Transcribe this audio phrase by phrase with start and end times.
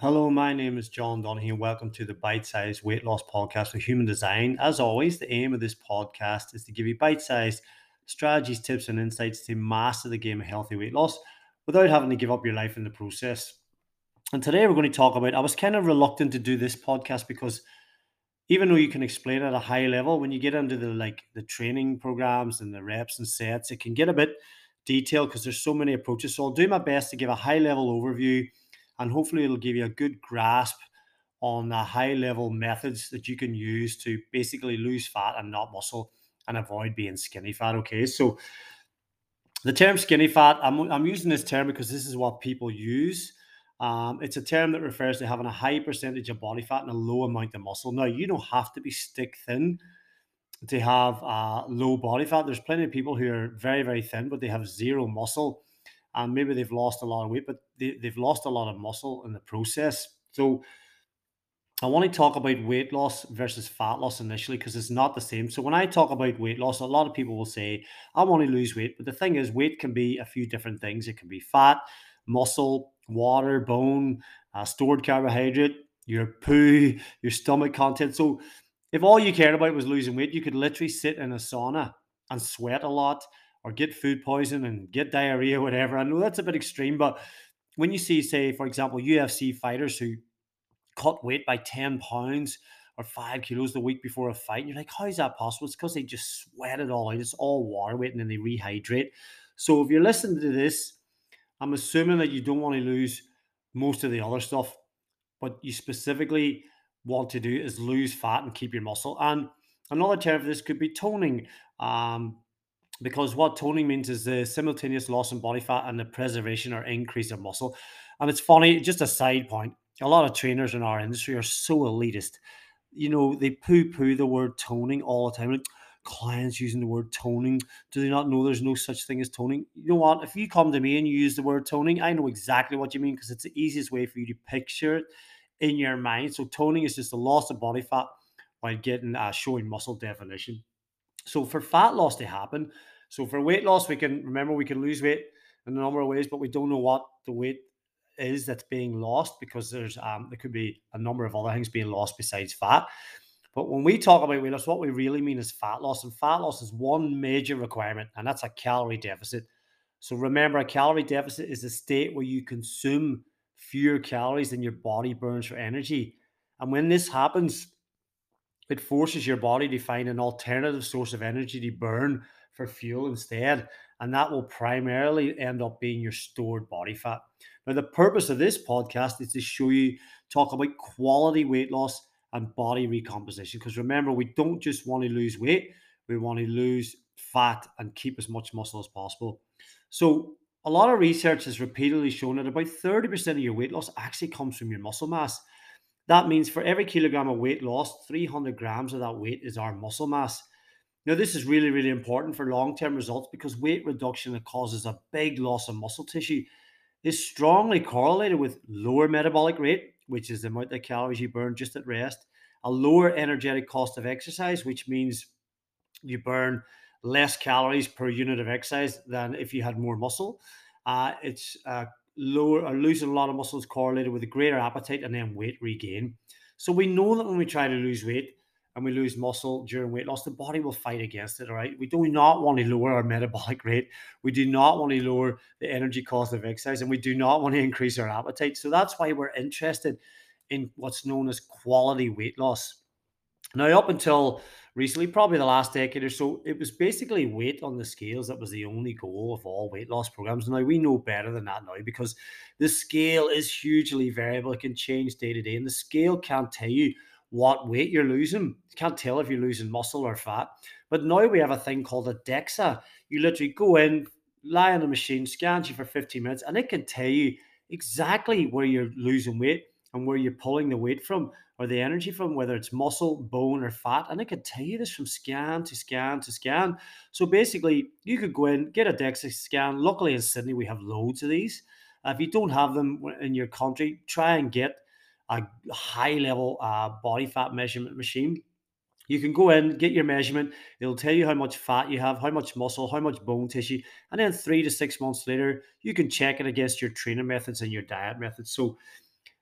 [0.00, 3.72] Hello, my name is John Donahue, and welcome to the Bite Size Weight Loss Podcast
[3.72, 4.56] for Human Design.
[4.58, 7.62] As always, the aim of this podcast is to give you bite sized
[8.06, 11.18] strategies, tips, and insights to master the game of healthy weight loss
[11.66, 13.52] without having to give up your life in the process.
[14.32, 15.34] And today we're going to talk about.
[15.34, 17.60] I was kind of reluctant to do this podcast because
[18.48, 21.24] even though you can explain at a high level, when you get into the like
[21.34, 24.30] the training programs and the reps and sets, it can get a bit
[24.86, 26.36] detailed because there's so many approaches.
[26.36, 28.46] So I'll do my best to give a high level overview
[29.00, 30.76] and hopefully it'll give you a good grasp
[31.40, 35.72] on the high level methods that you can use to basically lose fat and not
[35.72, 36.12] muscle
[36.46, 37.74] and avoid being skinny fat.
[37.76, 38.38] Okay, so
[39.64, 43.32] the term skinny fat, I'm, I'm using this term because this is what people use.
[43.80, 46.90] Um, it's a term that refers to having a high percentage of body fat and
[46.90, 47.92] a low amount of muscle.
[47.92, 49.78] Now, you don't have to be stick thin
[50.68, 52.44] to have uh, low body fat.
[52.44, 55.62] There's plenty of people who are very, very thin, but they have zero muscle
[56.14, 58.80] and maybe they've lost a lot of weight, but they, they've lost a lot of
[58.80, 60.08] muscle in the process.
[60.32, 60.62] So
[61.82, 65.20] I want to talk about weight loss versus fat loss initially because it's not the
[65.20, 65.50] same.
[65.50, 68.44] So when I talk about weight loss, a lot of people will say, I want
[68.44, 68.96] to lose weight.
[68.98, 71.08] But the thing is, weight can be a few different things.
[71.08, 71.78] It can be fat,
[72.26, 74.20] muscle, water, bone,
[74.52, 78.14] uh, stored carbohydrate, your poo, your stomach content.
[78.14, 78.42] So
[78.92, 81.94] if all you cared about was losing weight, you could literally sit in a sauna
[82.30, 83.22] and sweat a lot
[83.64, 85.98] or get food poison and get diarrhea, whatever.
[85.98, 87.18] I know that's a bit extreme, but
[87.76, 90.16] when you see, say, for example, UFC fighters who
[90.96, 92.58] cut weight by 10 pounds
[92.96, 95.66] or five kilos the week before a fight, you're like, how is that possible?
[95.66, 97.20] It's because they just sweat it all out.
[97.20, 99.08] It's all water weight and then they rehydrate.
[99.56, 100.94] So if you're listening to this,
[101.60, 103.22] I'm assuming that you don't want to lose
[103.74, 104.74] most of the other stuff,
[105.40, 106.64] but you specifically
[107.04, 109.16] want to do is lose fat and keep your muscle.
[109.20, 109.48] And
[109.90, 111.46] another term for this could be toning.
[111.78, 112.38] Um,
[113.02, 116.84] because what toning means is the simultaneous loss in body fat and the preservation or
[116.84, 117.76] increase of muscle.
[118.20, 121.42] And it's funny, just a side point, a lot of trainers in our industry are
[121.42, 122.38] so elitist.
[122.92, 125.52] You know, they poo poo the word toning all the time.
[125.52, 125.64] Like,
[126.04, 127.60] clients using the word toning.
[127.92, 129.66] Do they not know there's no such thing as toning?
[129.74, 130.24] You know what?
[130.24, 132.94] If you come to me and you use the word toning, I know exactly what
[132.94, 135.04] you mean because it's the easiest way for you to picture it
[135.60, 136.34] in your mind.
[136.34, 138.06] So toning is just a loss of body fat
[138.60, 140.62] while getting uh, showing muscle definition.
[141.24, 142.70] So for fat loss to happen,
[143.08, 145.24] so for weight loss, we can remember we can lose weight
[145.66, 147.60] in a number of ways, but we don't know what the weight
[148.18, 151.68] is that's being lost because there's um there could be a number of other things
[151.68, 152.86] being lost besides fat.
[153.54, 156.14] But when we talk about weight loss, what we really mean is fat loss, and
[156.14, 159.44] fat loss is one major requirement, and that's a calorie deficit.
[159.98, 163.24] So remember, a calorie deficit is a state where you consume
[163.56, 166.16] fewer calories than your body burns for energy.
[166.60, 167.66] And when this happens,
[168.70, 172.22] it forces your body to find an alternative source of energy to burn
[172.52, 173.68] for fuel instead.
[174.00, 177.20] And that will primarily end up being your stored body fat.
[177.66, 179.96] Now, the purpose of this podcast is to show you,
[180.32, 183.58] talk about quality weight loss and body recomposition.
[183.58, 185.70] Because remember, we don't just want to lose weight,
[186.08, 189.40] we want to lose fat and keep as much muscle as possible.
[189.90, 193.90] So, a lot of research has repeatedly shown that about 30% of your weight loss
[193.96, 195.40] actually comes from your muscle mass.
[196.10, 199.72] That means for every kilogram of weight lost, 300 grams of that weight is our
[199.72, 200.42] muscle mass.
[201.06, 204.86] Now, this is really, really important for long term results because weight reduction that causes
[204.86, 206.42] a big loss of muscle tissue
[207.04, 211.54] is strongly correlated with lower metabolic rate, which is the amount of calories you burn
[211.54, 212.26] just at rest,
[212.64, 215.26] a lower energetic cost of exercise, which means
[216.02, 216.60] you burn
[217.04, 220.40] less calories per unit of exercise than if you had more muscle.
[220.84, 221.84] Uh, it's uh,
[222.20, 225.34] lower or losing a lot of muscle is correlated with a greater appetite and then
[225.34, 226.14] weight regain.
[226.58, 228.36] So we know that when we try to lose weight,
[228.76, 231.48] and we lose muscle during weight loss, the body will fight against it.
[231.48, 231.76] All right.
[231.78, 233.88] We do not want to lower our metabolic rate.
[234.22, 237.42] We do not want to lower the energy cost of exercise, and we do not
[237.42, 238.56] want to increase our appetite.
[238.56, 239.98] So that's why we're interested
[240.50, 242.76] in what's known as quality weight loss.
[243.54, 244.40] Now, up until
[244.74, 248.38] recently, probably the last decade or so, it was basically weight on the scales that
[248.38, 250.48] was the only goal of all weight loss programs.
[250.48, 252.14] Now, we know better than that now because
[252.58, 254.52] the scale is hugely variable.
[254.52, 256.92] It can change day to day, and the scale can't tell you
[257.30, 258.56] what weight you're losing.
[258.70, 260.48] You can't tell if you're losing muscle or fat.
[260.88, 262.80] But now we have a thing called a DEXA.
[263.08, 264.06] You literally go in,
[264.44, 267.34] lie on a machine, scans you for 15 minutes, and it can tell you
[267.70, 272.10] exactly where you're losing weight and where you're pulling the weight from or the energy
[272.10, 274.06] from, whether it's muscle, bone, or fat.
[274.08, 276.78] And I can tell you this from scan to scan to scan.
[277.12, 279.76] So basically, you could go in, get a DEXA scan.
[279.78, 281.62] Luckily, in Sydney, we have loads of these.
[282.04, 284.76] If you don't have them in your country, try and get
[285.28, 288.42] a high level uh, body fat measurement machine.
[289.06, 290.54] You can go in, get your measurement.
[290.78, 293.80] It'll tell you how much fat you have, how much muscle, how much bone tissue.
[294.12, 297.60] And then three to six months later, you can check it against your training methods
[297.60, 298.52] and your diet methods.
[298.52, 298.78] So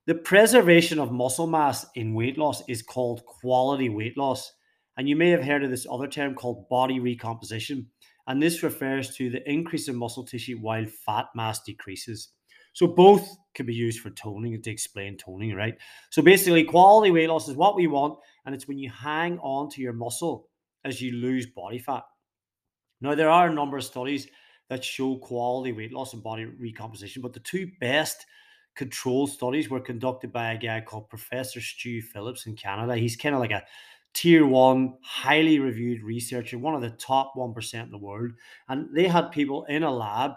[0.09, 4.55] The preservation of muscle mass in weight loss is called quality weight loss.
[4.97, 7.87] And you may have heard of this other term called body recomposition.
[8.27, 12.31] And this refers to the increase in muscle tissue while fat mass decreases.
[12.73, 15.75] So both can be used for toning to explain toning, right?
[16.09, 19.69] So basically, quality weight loss is what we want, and it's when you hang on
[19.73, 20.49] to your muscle
[20.87, 22.05] as you lose body fat.
[23.03, 24.27] Now, there are a number of studies
[24.71, 28.25] that show quality weight loss and body recomposition, but the two best
[28.79, 32.97] control studies were conducted by a guy called Professor Stu Phillips in Canada.
[32.97, 33.65] He's kind of like a
[34.15, 38.31] tier one, highly reviewed researcher, one of the top 1% in the world.
[38.69, 40.33] And they had people in a lab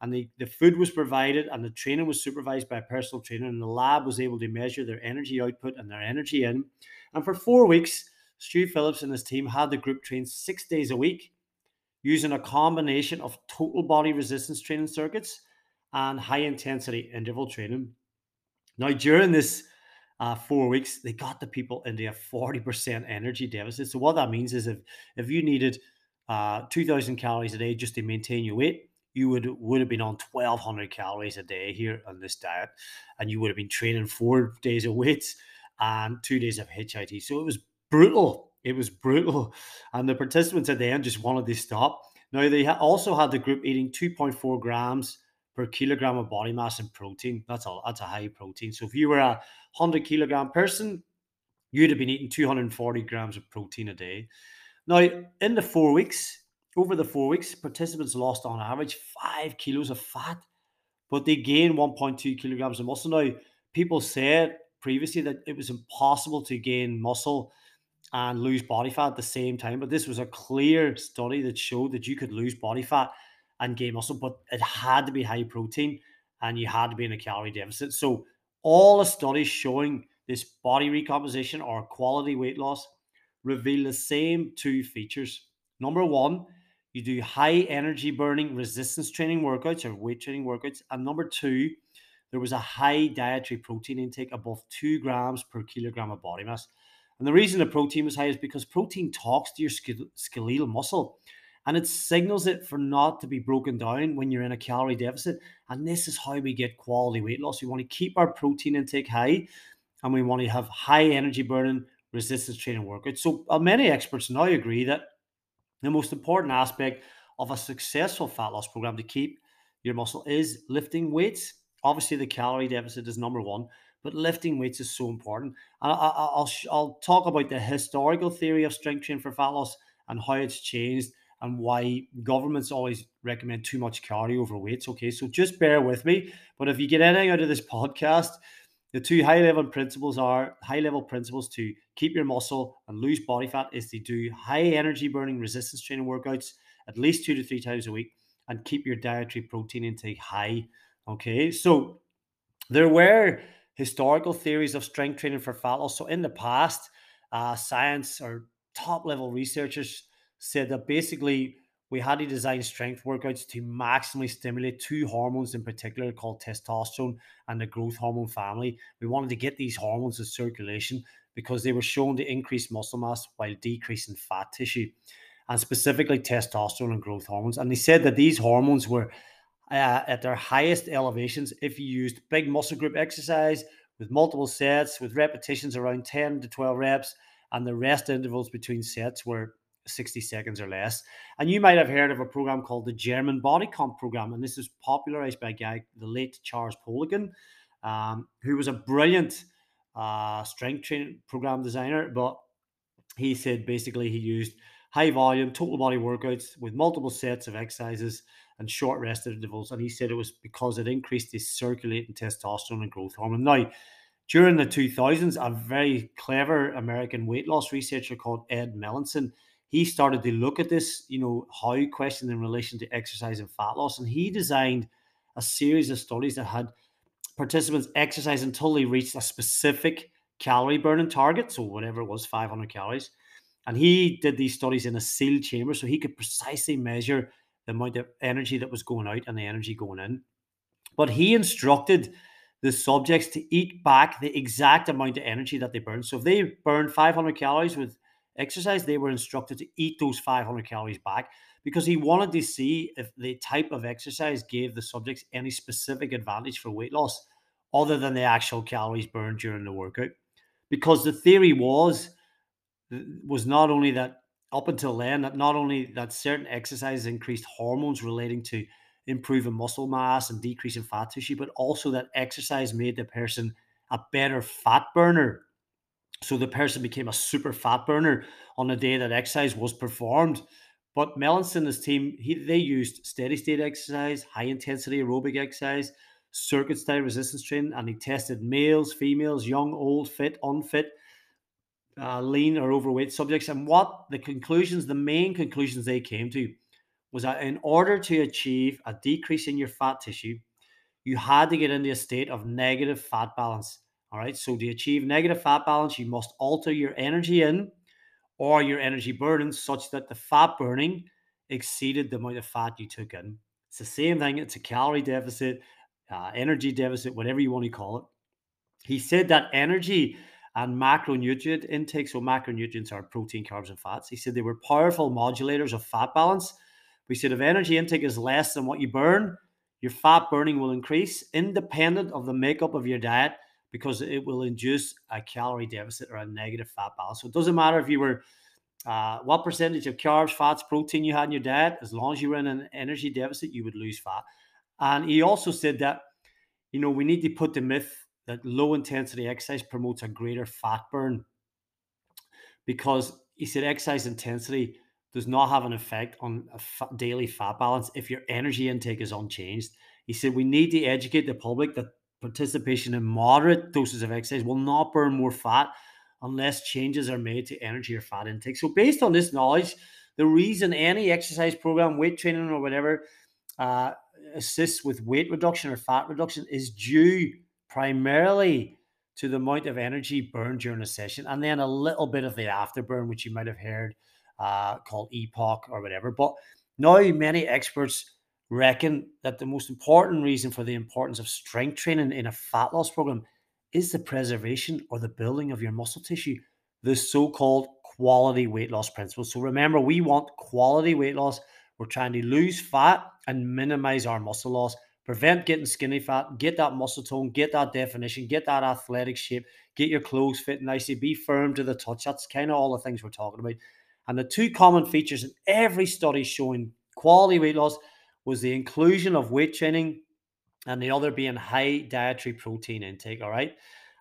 [0.00, 3.46] and the, the food was provided and the training was supervised by a personal trainer
[3.46, 6.64] and the lab was able to measure their energy output and their energy in.
[7.14, 10.90] And for four weeks, Stu Phillips and his team had the group train six days
[10.90, 11.32] a week
[12.02, 15.42] using a combination of total body resistance training circuits
[15.92, 17.92] and high intensity interval training.
[18.78, 19.64] Now, during this
[20.20, 23.88] uh, four weeks, they got the people into a 40% energy deficit.
[23.88, 24.78] So, what that means is if,
[25.16, 25.78] if you needed
[26.28, 30.00] uh, 2,000 calories a day just to maintain your weight, you would would have been
[30.00, 32.70] on 1200 calories a day here on this diet
[33.18, 35.36] and you would have been training four days of weights
[35.80, 37.58] and two days of HIIT So it was
[37.90, 38.52] brutal.
[38.64, 39.52] It was brutal.
[39.92, 42.00] And the participants at the end just wanted to stop.
[42.32, 45.18] Now, they also had the group eating 2.4 grams
[45.54, 47.44] per kilogram of body mass and protein.
[47.48, 47.82] That's all.
[47.84, 48.72] That's a high protein.
[48.72, 49.40] So if you were a
[49.76, 51.02] 100 kilogram person,
[51.70, 54.28] you'd have been eating 240 grams of protein a day.
[54.86, 55.08] Now,
[55.40, 56.38] in the four weeks,
[56.76, 60.38] over the four weeks, participants lost on average five kilos of fat,
[61.10, 63.10] but they gained 1.2 kilograms of muscle.
[63.10, 63.30] Now,
[63.74, 67.52] people said previously that it was impossible to gain muscle
[68.12, 71.56] and lose body fat at the same time, but this was a clear study that
[71.56, 73.10] showed that you could lose body fat
[73.62, 76.00] and gain muscle, but it had to be high protein
[76.42, 77.92] and you had to be in a calorie deficit.
[77.92, 78.26] So,
[78.64, 82.86] all the studies showing this body recomposition or quality weight loss
[83.44, 85.46] reveal the same two features.
[85.80, 86.46] Number one,
[86.92, 90.82] you do high energy burning resistance training workouts or weight training workouts.
[90.90, 91.70] And number two,
[92.30, 96.68] there was a high dietary protein intake above two grams per kilogram of body mass.
[97.18, 99.70] And the reason the protein was high is because protein talks to your
[100.14, 101.18] skeletal muscle
[101.66, 104.96] and it signals it for not to be broken down when you're in a calorie
[104.96, 105.38] deficit.
[105.68, 107.62] And this is how we get quality weight loss.
[107.62, 109.46] We want to keep our protein intake high
[110.02, 113.18] and we want to have high energy burning resistance training workouts.
[113.18, 115.02] So uh, many experts now agree that
[115.82, 117.04] the most important aspect
[117.38, 119.38] of a successful fat loss program to keep
[119.82, 121.54] your muscle is lifting weights.
[121.84, 123.66] Obviously, the calorie deficit is number one,
[124.04, 125.54] but lifting weights is so important.
[125.80, 126.06] And I,
[126.36, 129.76] will I'll talk about the historical theory of strength training for fat loss
[130.08, 131.12] and how it's changed
[131.42, 134.88] and why governments always recommend too much cardio over weights.
[134.88, 136.32] Okay, so just bear with me.
[136.58, 138.30] But if you get anything out of this podcast,
[138.92, 143.20] the two high level principles are high level principles to keep your muscle and lose
[143.20, 146.52] body fat is to do high energy burning resistance training workouts
[146.88, 148.12] at least two to three times a week
[148.48, 150.66] and keep your dietary protein intake high.
[151.08, 152.00] Okay, so
[152.70, 153.40] there were
[153.74, 155.98] historical theories of strength training for fat loss.
[155.98, 156.90] So in the past,
[157.32, 160.04] uh, science or top level researchers
[160.44, 161.54] said that basically
[161.88, 167.16] we had to design strength workouts to maximally stimulate two hormones in particular called testosterone
[167.46, 168.76] and the growth hormone family.
[169.00, 171.04] We wanted to get these hormones in circulation
[171.36, 174.90] because they were shown to increase muscle mass while decreasing fat tissue,
[175.48, 177.56] and specifically testosterone and growth hormones.
[177.56, 179.12] And they said that these hormones were
[179.70, 183.62] uh, at their highest elevations if you used big muscle group exercise
[184.00, 187.14] with multiple sets, with repetitions around 10 to 12 reps,
[187.52, 189.54] and the rest intervals between sets were
[189.86, 191.02] 60 seconds or less.
[191.38, 194.32] And you might have heard of a program called the German Body Comp program.
[194.32, 197.30] And this is popularized by a guy, the late Charles Poliquin,
[197.82, 199.44] um, who was a brilliant
[199.94, 202.08] uh, strength training program designer.
[202.08, 202.36] But
[203.16, 204.54] he said basically he used
[204.90, 208.22] high volume, total body workouts with multiple sets of exercises
[208.58, 209.70] and short rest intervals.
[209.70, 213.42] And he said it was because it increased his circulating testosterone and growth hormone.
[213.42, 213.70] Now,
[214.28, 219.32] during the 2000s, a very clever American weight loss researcher called Ed Melanson
[219.72, 223.50] he started to look at this, you know, how question in relation to exercise and
[223.50, 223.98] fat loss.
[223.98, 224.86] And he designed
[225.34, 226.68] a series of studies that had
[227.38, 231.50] participants exercise until they reached a specific calorie burning target.
[231.50, 233.12] So whatever it was, 500 calories.
[233.66, 237.32] And he did these studies in a sealed chamber so he could precisely measure
[237.64, 240.20] the amount of energy that was going out and the energy going in.
[240.98, 242.12] But he instructed
[242.60, 246.04] the subjects to eat back the exact amount of energy that they burned.
[246.04, 247.96] So if they burned 500 calories with
[248.36, 251.30] exercise, they were instructed to eat those 500 calories back
[251.64, 256.12] because he wanted to see if the type of exercise gave the subjects any specific
[256.12, 257.26] advantage for weight loss
[257.72, 260.10] other than the actual calories burned during the workout.
[260.70, 262.10] Because the theory was
[263.26, 264.22] was not only that
[264.52, 268.66] up until then that not only that certain exercises increased hormones relating to
[269.06, 273.54] improving muscle mass and decreasing fat tissue, but also that exercise made the person
[273.90, 275.42] a better fat burner.
[276.22, 278.24] So the person became a super fat burner
[278.56, 280.42] on the day that exercise was performed.
[280.94, 285.92] But Melanson and his team, he, they used steady state exercise, high intensity aerobic exercise,
[286.32, 290.92] circuit style resistance training, and he tested males, females, young, old, fit, unfit,
[292.00, 293.48] uh, lean or overweight subjects.
[293.48, 296.52] And what the conclusions, the main conclusions they came to
[297.12, 300.38] was that in order to achieve a decrease in your fat tissue,
[301.04, 303.80] you had to get into a state of negative fat balance.
[304.12, 304.36] All right.
[304.36, 307.72] So to achieve negative fat balance, you must alter your energy in
[308.36, 311.04] or your energy burning such that the fat burning
[311.48, 313.38] exceeded the amount of fat you took in.
[313.68, 314.36] It's the same thing.
[314.36, 315.60] It's a calorie deficit,
[316.10, 318.04] uh, energy deficit, whatever you want to call it.
[318.84, 320.16] He said that energy
[320.56, 324.10] and macronutrient intake, so macronutrients are protein, carbs, and fats.
[324.10, 326.52] He said they were powerful modulators of fat balance.
[327.08, 329.38] We said if energy intake is less than what you burn,
[329.80, 333.32] your fat burning will increase independent of the makeup of your diet
[333.72, 337.22] because it will induce a calorie deficit or a negative fat balance.
[337.22, 338.22] So it doesn't matter if you were
[338.86, 342.20] uh, what percentage of carbs, fats, protein you had in your diet, as long as
[342.20, 344.22] you were in an energy deficit, you would lose fat.
[344.78, 346.00] And he also said that,
[346.72, 350.46] you know, we need to put the myth that low intensity exercise promotes a greater
[350.46, 351.24] fat burn
[352.66, 354.76] because he said exercise intensity
[355.12, 359.12] does not have an effect on a daily fat balance if your energy intake is
[359.12, 359.70] unchanged.
[360.06, 361.86] He said we need to educate the public that
[362.22, 365.68] participation in moderate doses of exercise will not burn more fat
[366.22, 368.56] unless changes are made to energy or fat intake.
[368.56, 369.74] So, based on this knowledge,
[370.16, 373.04] the reason any exercise program, weight training, or whatever
[373.58, 373.92] uh,
[374.34, 377.32] assists with weight reduction or fat reduction is due
[377.68, 378.78] primarily
[379.16, 382.34] to the amount of energy burned during a session, and then a little bit of
[382.36, 383.94] the afterburn, which you might have heard
[384.38, 386.10] uh, called EPOC or whatever.
[386.10, 386.32] But
[386.78, 388.10] now many experts
[388.52, 392.74] reckon that the most important reason for the importance of strength training in a fat
[392.74, 393.22] loss program
[393.72, 396.36] is the preservation or the building of your muscle tissue,
[396.82, 399.24] the so-called quality weight loss principle.
[399.24, 401.40] So remember, we want quality weight loss.
[401.78, 406.56] We're trying to lose fat and minimize our muscle loss prevent getting skinny fat, get
[406.56, 409.44] that muscle tone, get that definition, get that athletic shape,
[409.76, 412.04] get your clothes fit nicely, be firm to the touch.
[412.04, 413.54] That's kind of all the things we're talking about.
[414.08, 417.78] And the two common features in every study showing quality weight loss
[418.24, 420.02] was the inclusion of weight training
[420.66, 423.22] and the other being high dietary protein intake.
[423.22, 423.54] All right.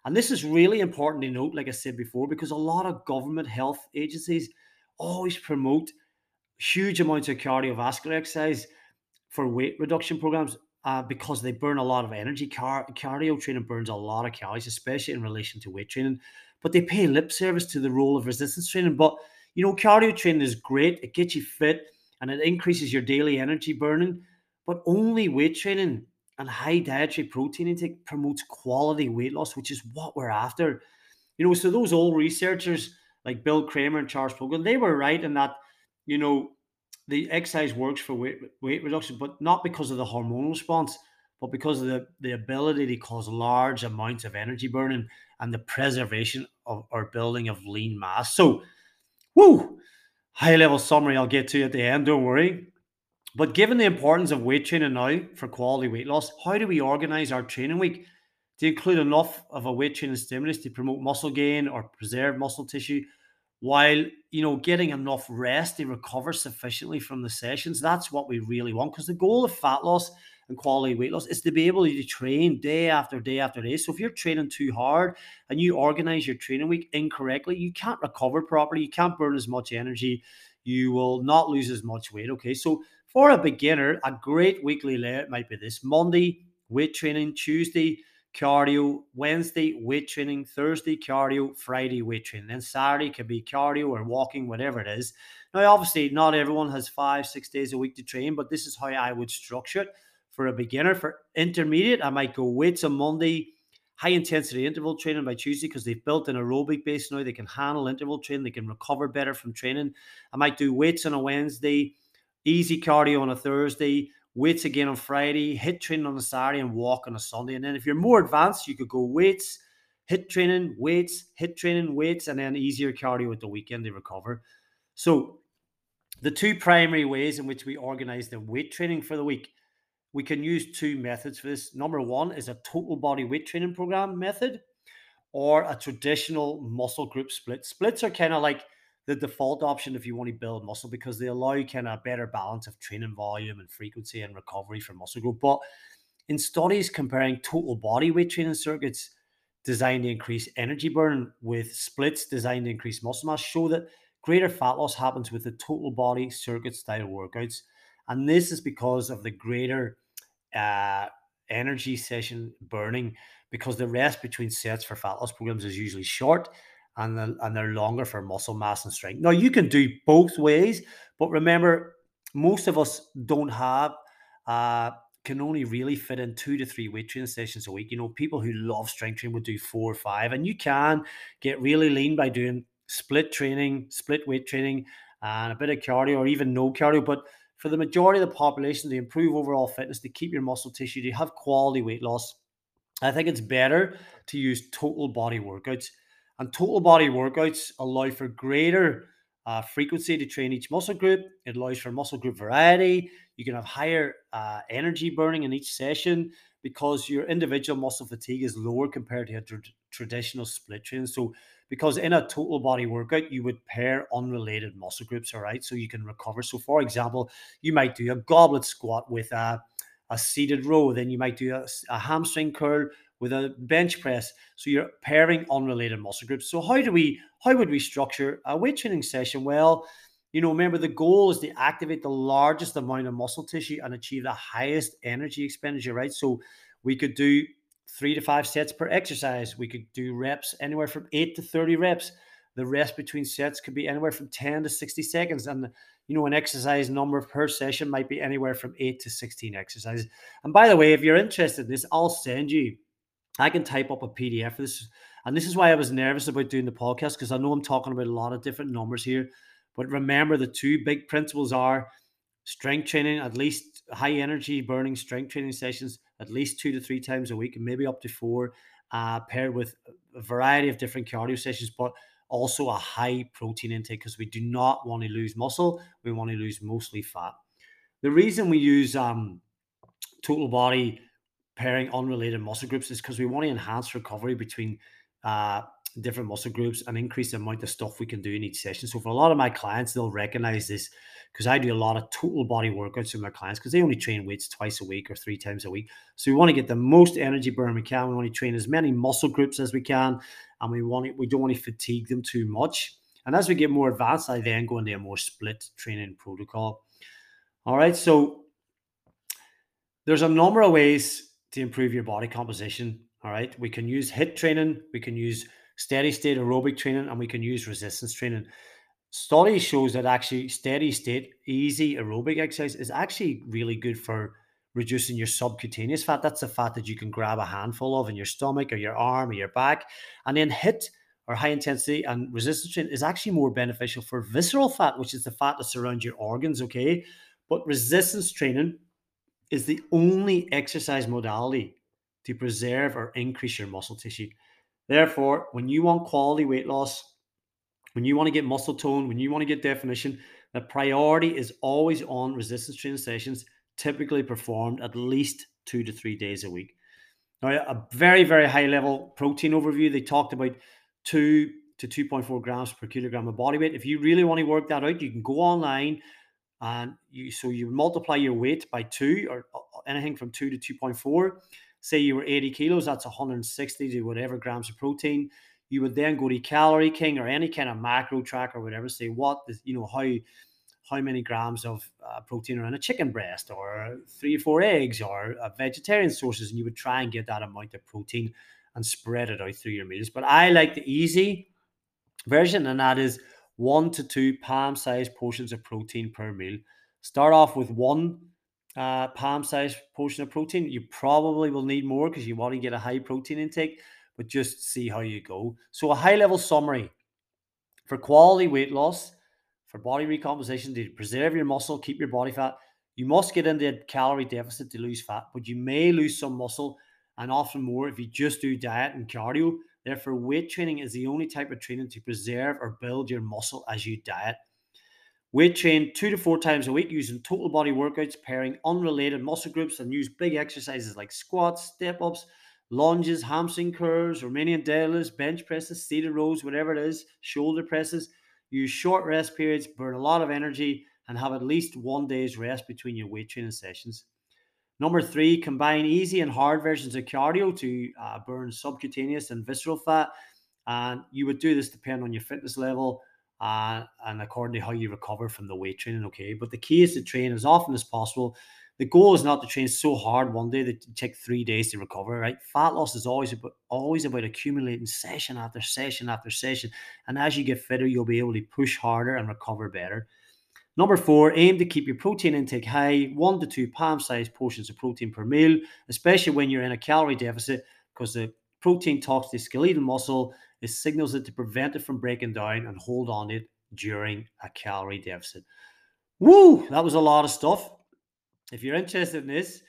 [0.05, 3.05] And this is really important to note, like I said before, because a lot of
[3.05, 4.49] government health agencies
[4.97, 5.91] always promote
[6.57, 8.67] huge amounts of cardiovascular exercise
[9.29, 12.47] for weight reduction programs uh, because they burn a lot of energy.
[12.47, 16.19] Car- cardio training burns a lot of calories, especially in relation to weight training.
[16.61, 18.95] But they pay lip service to the role of resistance training.
[18.95, 19.15] But
[19.53, 21.87] you know, cardio training is great; it gets you fit
[22.21, 24.21] and it increases your daily energy burning.
[24.67, 26.05] But only weight training
[26.37, 30.81] and high dietary protein intake promotes quality weight loss, which is what we're after.
[31.37, 35.21] You know, so those old researchers like Bill Kraemer and Charles Poliquin, they were right
[35.23, 35.55] in that,
[36.05, 36.51] you know,
[37.07, 40.97] the exercise works for weight weight reduction, but not because of the hormonal response,
[41.39, 45.07] but because of the, the ability to cause large amounts of energy burning
[45.39, 48.35] and the preservation of or building of lean mass.
[48.35, 48.61] So,
[49.35, 49.79] whoo,
[50.33, 52.67] high level summary I'll get to at the end, don't worry.
[53.35, 56.81] But given the importance of weight training now for quality weight loss, how do we
[56.81, 58.05] organize our training week
[58.59, 62.65] to include enough of a weight training stimulus to promote muscle gain or preserve muscle
[62.65, 63.01] tissue
[63.61, 68.39] while you know getting enough rest to recover sufficiently from the sessions that's what we
[68.39, 70.11] really want because the goal of fat loss
[70.51, 73.77] and quality weight loss is to be able to train day after day after day.
[73.77, 75.15] So if you're training too hard
[75.49, 78.81] and you organize your training week incorrectly you can't recover properly.
[78.81, 80.23] You can't burn as much energy.
[80.65, 82.29] You will not lose as much weight.
[82.29, 85.83] Okay so for a beginner a great weekly layout might be this.
[85.83, 87.33] Monday weight training.
[87.35, 87.99] Tuesday
[88.33, 92.49] cardio, Wednesday weight training, Thursday cardio, Friday weight training.
[92.49, 95.13] Then Saturday could be cardio or walking, whatever it is.
[95.53, 98.77] Now, obviously, not everyone has five, six days a week to train, but this is
[98.77, 99.89] how I would structure it
[100.31, 100.95] for a beginner.
[100.95, 103.49] For intermediate, I might go weights on Monday,
[103.95, 107.23] high intensity interval training by Tuesday because they've built an aerobic base now.
[107.23, 109.93] They can handle interval training, they can recover better from training.
[110.33, 111.93] I might do weights on a Wednesday,
[112.45, 116.73] easy cardio on a Thursday, weights again on Friday, HIIT training on a Saturday, and
[116.73, 117.55] walk on a Sunday.
[117.55, 119.59] And then if you're more advanced, you could go weights,
[120.09, 124.41] HIIT training, weights, HIIT training, weights, and then easier cardio at the weekend to recover.
[124.95, 125.39] So
[126.21, 129.49] the two primary ways in which we organize the weight training for the week
[130.13, 131.73] we can use two methods for this.
[131.75, 134.61] Number one is a total body weight training program method
[135.31, 137.65] or a traditional muscle group split.
[137.65, 138.63] Splits are kind of like
[139.07, 142.27] the default option if you want to build muscle because they allow kind of better
[142.27, 145.39] balance of training volume and frequency and recovery for muscle growth.
[145.41, 145.59] But
[146.27, 149.11] in studies comparing total body weight training circuits
[149.63, 153.87] designed to increase energy burn with splits designed to increase muscle mass show that
[154.21, 157.61] greater fat loss happens with the total body circuit style workouts.
[158.07, 159.97] And this is because of the greater
[160.55, 161.07] uh,
[161.49, 163.15] energy session burning
[163.51, 166.49] because the rest between sets for fat loss programs is usually short
[166.97, 169.21] and, the, and they're longer for muscle mass and strength.
[169.21, 170.81] Now, you can do both ways,
[171.19, 171.95] but remember,
[172.33, 173.93] most of us don't have,
[174.47, 174.91] uh,
[175.23, 177.91] can only really fit in two to three weight training sessions a week.
[177.91, 181.03] You know, people who love strength training would do four or five, and you can
[181.41, 184.85] get really lean by doing split training, split weight training,
[185.21, 187.05] and a bit of cardio or even no cardio.
[187.05, 187.23] But
[187.61, 191.03] for the majority of the population, to improve overall fitness, to keep your muscle tissue,
[191.03, 192.33] to have quality weight loss,
[193.03, 195.85] I think it's better to use total body workouts.
[196.39, 199.09] And total body workouts allow for greater
[199.45, 201.21] uh, frequency to train each muscle group.
[201.45, 203.11] It allows for muscle group variety.
[203.37, 206.31] You can have higher uh, energy burning in each session
[206.63, 209.57] because your individual muscle fatigue is lower compared to a tr-
[209.91, 211.05] traditional split train.
[211.05, 211.33] So,
[211.71, 215.73] because in a total body workout, you would pair unrelated muscle groups, all right, so
[215.73, 216.43] you can recover.
[216.43, 219.63] So, for example, you might do a goblet squat with a
[220.11, 220.91] a seated row.
[220.91, 222.89] Then you might do a, a hamstring curl
[223.21, 224.33] with a bench press.
[224.57, 226.51] So you're pairing unrelated muscle groups.
[226.51, 229.45] So how do we how would we structure a weight training session?
[229.45, 229.87] Well,
[230.33, 233.93] you know, remember the goal is to activate the largest amount of muscle tissue and
[233.93, 236.11] achieve the highest energy expenditure, right?
[236.11, 236.41] So
[236.83, 237.45] we could do
[237.97, 239.57] three to five sets per exercise.
[239.57, 242.11] We could do reps anywhere from eight to 30 reps.
[242.55, 245.47] The rest between sets could be anywhere from 10 to 60 seconds.
[245.47, 245.69] And
[246.07, 250.07] you know, an exercise number per session might be anywhere from eight to 16 exercises.
[250.43, 252.75] And by the way, if you're interested in this, I'll send you,
[253.39, 254.87] I can type up a PDF for this.
[255.25, 257.61] And this is why I was nervous about doing the podcast because I know I'm
[257.61, 259.29] talking about a lot of different numbers here.
[259.75, 261.87] But remember, the two big principles are
[262.43, 267.01] strength training, at least high energy burning strength training sessions, at least two to three
[267.01, 268.53] times a week, maybe up to four,
[268.91, 269.75] uh, paired with
[270.15, 271.71] a variety of different cardio sessions.
[271.77, 271.91] But
[272.31, 275.81] also a high protein intake because we do not want to lose muscle.
[276.03, 277.33] We want to lose mostly fat.
[278.01, 279.41] The reason we use um,
[280.23, 281.01] total body
[281.55, 284.79] pairing unrelated muscle groups is because we want to enhance recovery between
[285.25, 285.63] uh,
[285.99, 288.87] different muscle groups and increase the amount of stuff we can do in each session.
[288.87, 290.89] So for a lot of my clients, they'll recognize this
[291.31, 293.95] because I do a lot of total body workouts with my clients because they only
[293.95, 295.89] train weights twice a week or three times a week.
[296.15, 298.09] So we want to get the most energy burn we can.
[298.09, 300.19] We want to train as many muscle groups as we can,
[300.59, 302.95] and we want to, we don't want to fatigue them too much.
[303.25, 306.83] And as we get more advanced, I then go into a more split training protocol.
[307.65, 308.41] All right, so
[310.05, 313.01] there's a number of ways to improve your body composition.
[313.23, 317.19] All right, we can use HIT training, we can use steady state aerobic training, and
[317.19, 318.47] we can use resistance training.
[319.11, 324.35] Study shows that actually steady state, easy aerobic exercise is actually really good for
[324.73, 326.21] reducing your subcutaneous fat.
[326.21, 328.95] That's the fat that you can grab a handful of in your stomach or your
[328.95, 329.83] arm or your back.
[330.25, 330.85] And then HIIT
[331.27, 335.25] or high intensity and resistance training is actually more beneficial for visceral fat, which is
[335.25, 336.61] the fat that surrounds your organs.
[336.61, 337.03] Okay.
[337.49, 338.79] But resistance training
[339.49, 341.75] is the only exercise modality
[342.23, 344.29] to preserve or increase your muscle tissue.
[344.87, 347.10] Therefore, when you want quality weight loss,
[347.93, 350.19] when you want to get muscle tone, when you want to get definition,
[350.53, 353.45] the priority is always on resistance training sessions
[353.77, 356.75] typically performed at least two to three days a week.
[357.41, 360.55] Now, a very, very high level protein overview, they talked about
[361.03, 363.73] two to 2.4 grams per kilogram of body weight.
[363.73, 366.01] If you really want to work that out, you can go online
[366.61, 369.45] and you so you multiply your weight by two or
[369.87, 371.31] anything from two to 2.4.
[371.79, 375.31] Say you were 80 kilos, that's 160 to whatever grams of protein.
[375.71, 378.89] You would then go to Calorie King or any kind of macro tracker or whatever,
[378.89, 380.05] say what is, you know, how
[380.89, 384.61] how many grams of uh, protein are in a chicken breast or three or four
[384.61, 388.33] eggs or uh, vegetarian sources, and you would try and get that amount of protein
[388.75, 390.09] and spread it out through your meals.
[390.09, 391.47] But I like the easy
[392.27, 393.19] version, and that is
[393.55, 396.57] one to two palm sized portions of protein per meal.
[397.01, 398.19] Start off with one
[398.75, 400.69] uh, palm sized portion of protein.
[400.69, 403.79] You probably will need more because you want to get a high protein intake,
[404.21, 405.55] but just see how you go.
[405.71, 406.91] So, a high level summary
[407.87, 409.13] for quality weight loss
[409.65, 412.53] for body recomposition to preserve your muscle, keep your body fat.
[412.95, 416.33] You must get into a calorie deficit to lose fat, but you may lose some
[416.33, 416.77] muscle
[417.17, 419.57] and often more if you just do diet and cardio.
[419.85, 423.65] Therefore, weight training is the only type of training to preserve or build your muscle
[423.67, 424.35] as you diet.
[425.31, 429.51] Weight train two to four times a week using total body workouts, pairing unrelated muscle
[429.51, 432.27] groups, and use big exercises like squats, step ups,
[432.71, 438.09] lunges, hamstring curls, Romanian deadlifts, bench presses, seated rows, whatever it is, shoulder presses.
[438.49, 442.37] Use short rest periods, burn a lot of energy, and have at least one day's
[442.37, 444.05] rest between your weight training sessions.
[444.79, 449.77] Number three, combine easy and hard versions of cardio to uh, burn subcutaneous and visceral
[449.77, 450.09] fat.
[450.65, 453.01] And you would do this depending on your fitness level
[453.41, 456.05] uh, and according to how you recover from the weight training.
[456.05, 456.33] Okay.
[456.33, 458.35] But the key is to train as often as possible.
[458.81, 461.69] The goal is not to train so hard one day that you take three days
[461.69, 462.41] to recover, right?
[462.51, 466.71] Fat loss is always about always about accumulating session after session after session.
[467.07, 470.07] And as you get fitter, you'll be able to push harder and recover better.
[470.77, 474.67] Number four, aim to keep your protein intake high, one to two palm sized portions
[474.71, 477.63] of protein per meal, especially when you're in a calorie deficit,
[477.93, 482.33] because the protein talks to skeletal muscle it signals it to prevent it from breaking
[482.33, 485.43] down and hold on it during a calorie deficit.
[486.17, 486.67] Woo!
[486.71, 487.69] That was a lot of stuff.
[488.51, 489.61] If you're interested in this,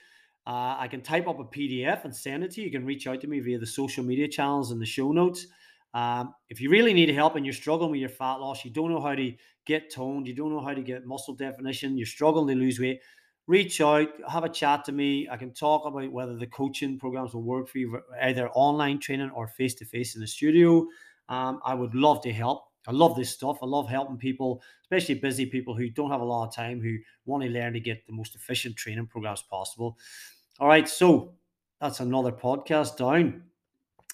[0.45, 2.67] uh, I can type up a PDF and send it to you.
[2.67, 5.47] You can reach out to me via the social media channels and the show notes.
[5.93, 8.91] Um, if you really need help and you're struggling with your fat loss, you don't
[8.91, 9.33] know how to
[9.65, 12.99] get toned, you don't know how to get muscle definition, you're struggling to lose weight,
[13.47, 15.27] reach out, have a chat to me.
[15.31, 19.29] I can talk about whether the coaching programs will work for you, either online training
[19.29, 20.87] or face to face in the studio.
[21.29, 22.63] Um, I would love to help.
[22.87, 23.59] I love this stuff.
[23.61, 26.97] I love helping people, especially busy people who don't have a lot of time, who
[27.25, 29.97] want to learn to get the most efficient training programs possible.
[30.59, 31.33] All right, so
[31.79, 33.43] that's another podcast down.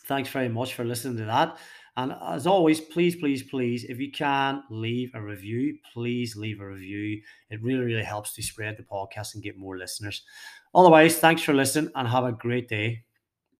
[0.05, 1.57] Thanks very much for listening to that.
[1.97, 5.77] And as always, please, please, please, if you can, leave a review.
[5.93, 7.21] Please leave a review.
[7.49, 10.23] It really, really helps to spread the podcast and get more listeners.
[10.73, 13.03] Otherwise, thanks for listening and have a great day.